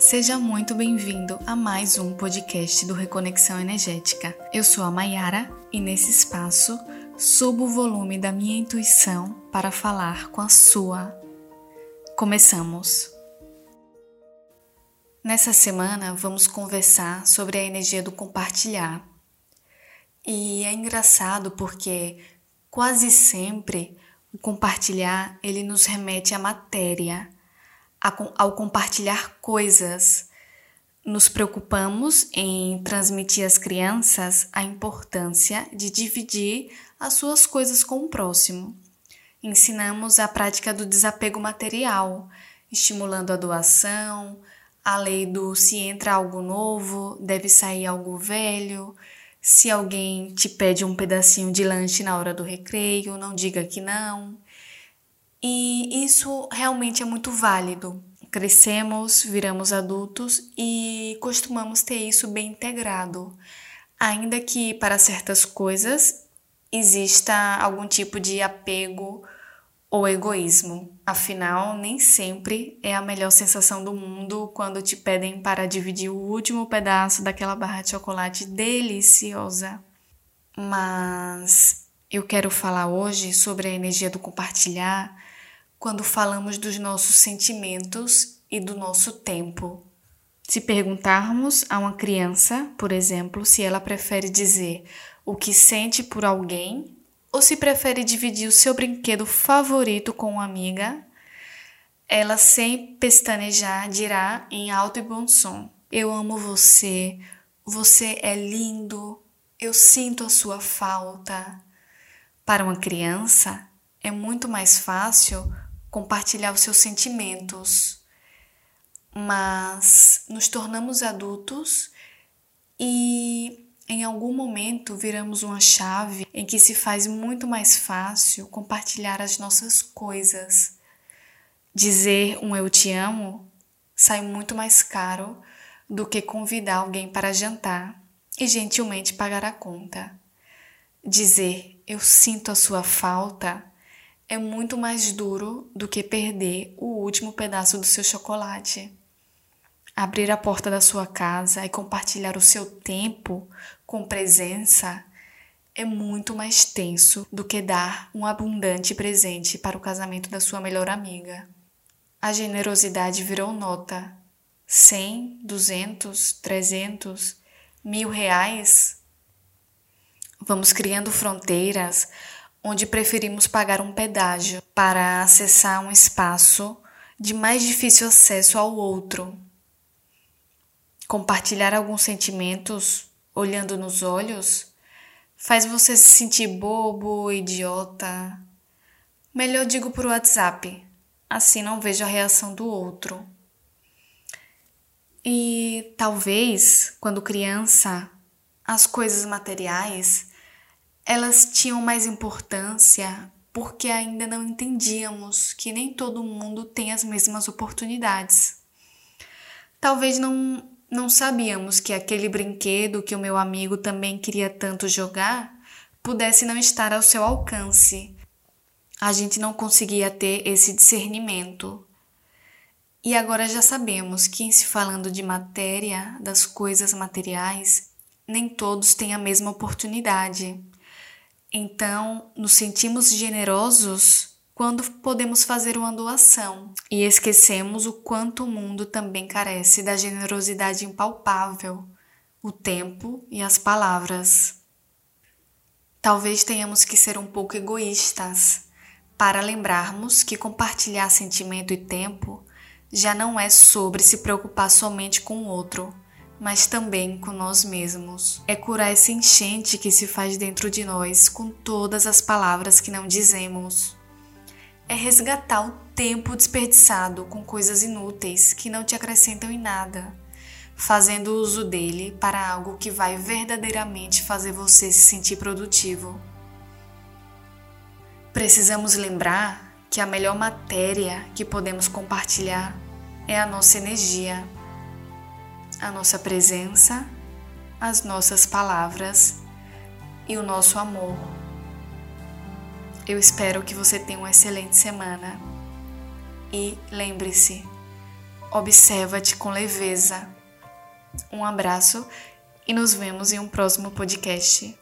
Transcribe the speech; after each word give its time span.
Seja 0.00 0.38
muito 0.38 0.76
bem-vindo 0.76 1.40
a 1.44 1.56
mais 1.56 1.98
um 1.98 2.14
podcast 2.14 2.86
do 2.86 2.94
Reconexão 2.94 3.58
Energética. 3.58 4.32
Eu 4.52 4.62
sou 4.62 4.84
a 4.84 4.92
Mayara 4.92 5.50
e 5.72 5.80
nesse 5.80 6.08
espaço 6.12 6.78
subo 7.16 7.64
o 7.64 7.68
volume 7.68 8.16
da 8.16 8.30
minha 8.30 8.56
intuição 8.56 9.32
para 9.50 9.72
falar 9.72 10.28
com 10.28 10.40
a 10.40 10.48
sua. 10.48 11.20
Começamos! 12.16 13.10
Nessa 15.24 15.52
semana 15.52 16.14
vamos 16.14 16.46
conversar 16.46 17.26
sobre 17.26 17.58
a 17.58 17.64
energia 17.64 18.00
do 18.00 18.12
compartilhar. 18.12 19.04
E 20.24 20.62
é 20.62 20.72
engraçado 20.72 21.50
porque 21.50 22.22
quase 22.70 23.10
sempre 23.10 23.98
o 24.32 24.38
compartilhar 24.38 25.40
ele 25.42 25.64
nos 25.64 25.86
remete 25.86 26.36
à 26.36 26.38
matéria 26.38 27.36
ao 28.00 28.52
compartilhar 28.52 29.36
coisas. 29.40 30.28
Nos 31.04 31.28
preocupamos 31.28 32.28
em 32.34 32.82
transmitir 32.82 33.44
às 33.44 33.56
crianças 33.56 34.48
a 34.52 34.62
importância 34.62 35.66
de 35.72 35.90
dividir 35.90 36.70
as 37.00 37.14
suas 37.14 37.46
coisas 37.46 37.82
com 37.82 38.04
o 38.04 38.08
próximo. 38.08 38.76
Ensinamos 39.42 40.18
a 40.18 40.26
prática 40.26 40.74
do 40.74 40.84
desapego 40.84 41.38
material, 41.38 42.28
estimulando 42.70 43.32
a 43.32 43.36
doação, 43.36 44.40
a 44.84 44.96
lei 44.96 45.26
do 45.26 45.54
se 45.54 45.76
entra 45.76 46.14
algo 46.14 46.40
novo, 46.40 47.16
deve 47.20 47.48
sair 47.48 47.86
algo 47.86 48.16
velho. 48.16 48.96
Se 49.40 49.70
alguém 49.70 50.34
te 50.34 50.48
pede 50.48 50.84
um 50.84 50.96
pedacinho 50.96 51.52
de 51.52 51.62
lanche 51.62 52.02
na 52.02 52.16
hora 52.16 52.34
do 52.34 52.42
recreio, 52.42 53.16
não 53.16 53.34
diga 53.34 53.64
que 53.64 53.80
não. 53.80 54.36
E 55.42 56.04
isso 56.04 56.48
realmente 56.50 57.02
é 57.02 57.06
muito 57.06 57.30
válido. 57.30 58.02
Crescemos, 58.30 59.22
viramos 59.22 59.72
adultos 59.72 60.50
e 60.56 61.16
costumamos 61.20 61.82
ter 61.82 61.96
isso 61.96 62.28
bem 62.28 62.48
integrado, 62.48 63.36
ainda 63.98 64.40
que 64.40 64.74
para 64.74 64.98
certas 64.98 65.44
coisas 65.44 66.26
exista 66.70 67.56
algum 67.56 67.86
tipo 67.86 68.20
de 68.20 68.42
apego 68.42 69.22
ou 69.90 70.06
egoísmo. 70.06 70.98
Afinal, 71.06 71.78
nem 71.78 71.98
sempre 71.98 72.78
é 72.82 72.94
a 72.94 73.00
melhor 73.00 73.30
sensação 73.30 73.82
do 73.82 73.94
mundo 73.94 74.48
quando 74.54 74.82
te 74.82 74.96
pedem 74.96 75.40
para 75.40 75.66
dividir 75.66 76.10
o 76.10 76.16
último 76.16 76.66
pedaço 76.66 77.22
daquela 77.22 77.56
barra 77.56 77.80
de 77.82 77.90
chocolate 77.90 78.44
deliciosa. 78.44 79.82
Mas 80.56 81.86
eu 82.10 82.24
quero 82.24 82.50
falar 82.50 82.88
hoje 82.88 83.32
sobre 83.32 83.68
a 83.68 83.72
energia 83.72 84.10
do 84.10 84.18
compartilhar 84.18 85.16
quando 85.78 86.02
falamos 86.02 86.58
dos 86.58 86.78
nossos 86.78 87.16
sentimentos 87.16 88.40
e 88.50 88.58
do 88.60 88.76
nosso 88.76 89.12
tempo. 89.12 89.86
Se 90.42 90.60
perguntarmos 90.60 91.64
a 91.68 91.78
uma 91.78 91.92
criança, 91.92 92.70
por 92.78 92.90
exemplo, 92.90 93.44
se 93.44 93.62
ela 93.62 93.80
prefere 93.80 94.28
dizer 94.28 94.84
o 95.24 95.36
que 95.36 95.52
sente 95.52 96.02
por 96.02 96.24
alguém 96.24 96.96
ou 97.30 97.42
se 97.42 97.56
prefere 97.56 98.02
dividir 98.02 98.48
o 98.48 98.52
seu 98.52 98.74
brinquedo 98.74 99.26
favorito 99.26 100.12
com 100.14 100.32
uma 100.32 100.44
amiga, 100.44 101.04
ela 102.08 102.38
sem 102.38 102.96
pestanejar 102.96 103.88
dirá 103.90 104.46
em 104.50 104.70
alto 104.70 104.98
e 104.98 105.02
bom 105.02 105.28
som: 105.28 105.70
Eu 105.92 106.10
amo 106.10 106.38
você, 106.38 107.18
você 107.62 108.18
é 108.22 108.34
lindo, 108.34 109.22
eu 109.60 109.74
sinto 109.74 110.24
a 110.24 110.30
sua 110.30 110.58
falta. 110.58 111.62
Para 112.46 112.64
uma 112.64 112.76
criança, 112.76 113.68
é 114.02 114.10
muito 114.10 114.48
mais 114.48 114.78
fácil 114.78 115.52
compartilhar 115.90 116.52
os 116.52 116.60
seus 116.60 116.76
sentimentos, 116.76 118.00
mas 119.14 120.24
nos 120.28 120.48
tornamos 120.48 121.02
adultos 121.02 121.90
e 122.78 123.68
em 123.88 124.04
algum 124.04 124.34
momento 124.34 124.96
viramos 124.96 125.42
uma 125.42 125.60
chave 125.60 126.26
em 126.32 126.44
que 126.44 126.58
se 126.58 126.74
faz 126.74 127.06
muito 127.06 127.46
mais 127.46 127.76
fácil 127.76 128.46
compartilhar 128.48 129.22
as 129.22 129.38
nossas 129.38 129.80
coisas. 129.80 130.76
Dizer 131.74 132.38
um 132.42 132.54
eu 132.54 132.68
te 132.68 132.92
amo 132.92 133.50
sai 133.96 134.20
muito 134.20 134.54
mais 134.54 134.82
caro 134.82 135.40
do 135.88 136.06
que 136.06 136.20
convidar 136.20 136.76
alguém 136.76 137.08
para 137.08 137.32
jantar 137.32 138.00
e 138.38 138.46
gentilmente 138.46 139.14
pagar 139.14 139.44
a 139.44 139.52
conta. 139.52 140.12
Dizer 141.04 141.82
eu 141.86 141.98
sinto 141.98 142.50
a 142.50 142.54
sua 142.54 142.82
falta 142.82 143.64
é 144.28 144.36
muito 144.36 144.76
mais 144.76 145.10
duro 145.12 145.70
do 145.74 145.88
que 145.88 146.02
perder 146.02 146.74
o 146.76 147.02
último 147.02 147.32
pedaço 147.32 147.78
do 147.78 147.86
seu 147.86 148.04
chocolate. 148.04 148.92
Abrir 149.96 150.30
a 150.30 150.36
porta 150.36 150.70
da 150.70 150.80
sua 150.80 151.06
casa 151.06 151.64
e 151.64 151.68
compartilhar 151.68 152.36
o 152.36 152.40
seu 152.40 152.66
tempo 152.66 153.48
com 153.86 154.06
presença 154.06 155.02
é 155.74 155.84
muito 155.84 156.36
mais 156.36 156.64
tenso 156.64 157.26
do 157.32 157.44
que 157.44 157.62
dar 157.62 158.10
um 158.14 158.26
abundante 158.26 158.94
presente 158.94 159.56
para 159.56 159.76
o 159.76 159.80
casamento 159.80 160.28
da 160.28 160.40
sua 160.40 160.60
melhor 160.60 160.88
amiga. 160.88 161.48
A 162.20 162.32
generosidade 162.32 163.22
virou 163.22 163.52
nota. 163.52 164.12
100, 164.66 165.40
200, 165.44 166.32
300, 166.34 167.36
mil 167.82 168.10
reais? 168.10 168.98
Vamos 170.40 170.72
criando 170.72 171.10
fronteiras 171.10 172.08
onde 172.68 172.84
preferimos 172.84 173.46
pagar 173.46 173.80
um 173.80 173.92
pedágio 173.92 174.60
para 174.74 175.22
acessar 175.22 175.82
um 175.82 175.90
espaço 175.90 176.76
de 177.18 177.32
mais 177.32 177.62
difícil 177.62 178.06
acesso 178.06 178.58
ao 178.58 178.76
outro. 178.76 179.38
Compartilhar 181.06 181.72
alguns 181.72 182.02
sentimentos 182.02 183.06
olhando 183.34 183.78
nos 183.78 184.02
olhos 184.02 184.70
faz 185.34 185.64
você 185.64 185.96
se 185.96 186.10
sentir 186.10 186.46
bobo, 186.46 187.32
idiota. 187.32 188.38
Melhor 189.32 189.64
digo 189.64 189.90
por 189.90 190.04
WhatsApp, 190.04 190.84
assim 191.30 191.62
não 191.62 191.80
vejo 191.80 192.04
a 192.04 192.06
reação 192.06 192.54
do 192.54 192.66
outro. 192.66 193.26
E 195.24 195.94
talvez, 195.96 196.96
quando 197.00 197.22
criança, 197.22 198.10
as 198.62 198.86
coisas 198.86 199.24
materiais 199.24 200.28
elas 201.08 201.48
tinham 201.54 201.80
mais 201.80 202.04
importância 202.04 203.32
porque 203.50 203.88
ainda 203.88 204.26
não 204.26 204.44
entendíamos 204.44 205.54
que 205.54 205.72
nem 205.72 205.94
todo 205.94 206.22
mundo 206.22 206.66
tem 206.66 206.92
as 206.92 207.02
mesmas 207.02 207.48
oportunidades. 207.48 208.58
Talvez 209.80 210.18
não, 210.18 210.62
não 210.90 211.08
sabíamos 211.08 211.80
que 211.80 211.94
aquele 211.94 212.28
brinquedo 212.28 213.02
que 213.02 213.14
o 213.14 213.18
meu 213.18 213.38
amigo 213.38 213.78
também 213.78 214.18
queria 214.18 214.50
tanto 214.50 214.86
jogar 214.86 215.50
pudesse 216.02 216.44
não 216.44 216.58
estar 216.58 216.92
ao 216.92 217.00
seu 217.00 217.24
alcance. 217.24 218.14
A 219.00 219.10
gente 219.10 219.40
não 219.40 219.54
conseguia 219.54 220.10
ter 220.10 220.46
esse 220.46 220.74
discernimento. 220.74 221.86
E 223.02 223.16
agora 223.16 223.48
já 223.48 223.62
sabemos 223.62 224.26
que, 224.26 224.52
se 224.52 224.66
falando 224.66 225.10
de 225.10 225.22
matéria, 225.22 226.18
das 226.20 226.44
coisas 226.44 226.92
materiais, 226.92 227.92
nem 228.26 228.46
todos 228.46 228.92
têm 228.92 229.14
a 229.14 229.18
mesma 229.18 229.52
oportunidade. 229.52 230.62
Então, 231.52 232.30
nos 232.36 232.52
sentimos 232.52 233.10
generosos 233.10 234.38
quando 234.54 234.82
podemos 234.82 235.44
fazer 235.44 235.78
uma 235.78 235.92
doação 235.92 236.74
e 236.90 237.04
esquecemos 237.04 237.86
o 237.86 237.92
quanto 237.92 238.44
o 238.44 238.46
mundo 238.46 238.84
também 238.84 239.26
carece 239.26 239.82
da 239.82 239.96
generosidade 239.96 240.84
impalpável, 240.84 241.88
o 242.42 242.52
tempo 242.52 243.24
e 243.30 243.40
as 243.40 243.56
palavras. 243.56 244.62
Talvez 246.02 246.44
tenhamos 246.44 246.84
que 246.84 246.96
ser 246.96 247.16
um 247.16 247.26
pouco 247.26 247.56
egoístas 247.56 248.64
para 249.16 249.40
lembrarmos 249.40 250.22
que 250.22 250.36
compartilhar 250.36 251.08
sentimento 251.08 251.72
e 251.72 251.76
tempo 251.76 252.44
já 252.92 253.14
não 253.14 253.38
é 253.38 253.48
sobre 253.48 254.02
se 254.02 254.18
preocupar 254.18 254.70
somente 254.70 255.20
com 255.20 255.38
o 255.38 255.46
outro 255.46 255.94
mas 256.40 256.66
também 256.66 257.18
com 257.18 257.32
nós 257.32 257.64
mesmos. 257.64 258.42
É 258.46 258.54
curar 258.54 258.92
essa 258.92 259.10
enchente 259.10 259.78
que 259.78 259.90
se 259.90 260.06
faz 260.06 260.36
dentro 260.36 260.70
de 260.70 260.84
nós 260.84 261.28
com 261.28 261.50
todas 261.50 262.06
as 262.06 262.20
palavras 262.20 262.80
que 262.80 262.90
não 262.90 263.06
dizemos. 263.06 263.96
É 264.88 264.94
resgatar 264.94 265.66
o 265.66 265.72
tempo 265.94 266.36
desperdiçado 266.36 267.24
com 267.24 267.42
coisas 267.44 267.82
inúteis 267.82 268.52
que 268.52 268.70
não 268.70 268.84
te 268.84 268.94
acrescentam 268.94 269.50
em 269.50 269.58
nada, 269.58 270.14
fazendo 270.74 271.34
uso 271.34 271.64
dele 271.64 272.16
para 272.20 272.48
algo 272.48 272.78
que 272.78 272.90
vai 272.90 273.16
verdadeiramente 273.16 274.22
fazer 274.22 274.52
você 274.52 274.92
se 274.92 275.00
sentir 275.00 275.36
produtivo. 275.36 276.18
Precisamos 278.32 278.94
lembrar 278.94 279.74
que 279.90 280.00
a 280.00 280.06
melhor 280.06 280.38
matéria 280.38 281.24
que 281.34 281.44
podemos 281.44 281.88
compartilhar 281.88 282.76
é 283.26 283.38
a 283.38 283.46
nossa 283.46 283.78
energia 283.78 284.46
a 285.80 285.90
nossa 285.90 286.18
presença, 286.18 287.06
as 287.80 288.02
nossas 288.02 288.44
palavras 288.44 289.36
e 290.28 290.36
o 290.36 290.42
nosso 290.42 290.78
amor. 290.78 291.16
Eu 293.06 293.18
espero 293.18 293.62
que 293.62 293.74
você 293.74 293.98
tenha 293.98 294.18
uma 294.18 294.30
excelente 294.30 294.76
semana 294.76 295.40
e 296.52 296.78
lembre-se: 296.90 297.64
observa-te 298.50 299.36
com 299.36 299.50
leveza. 299.50 300.28
Um 301.32 301.44
abraço 301.44 302.06
e 302.66 302.72
nos 302.74 302.92
vemos 302.92 303.32
em 303.32 303.38
um 303.38 303.48
próximo 303.48 303.90
podcast. 303.90 304.78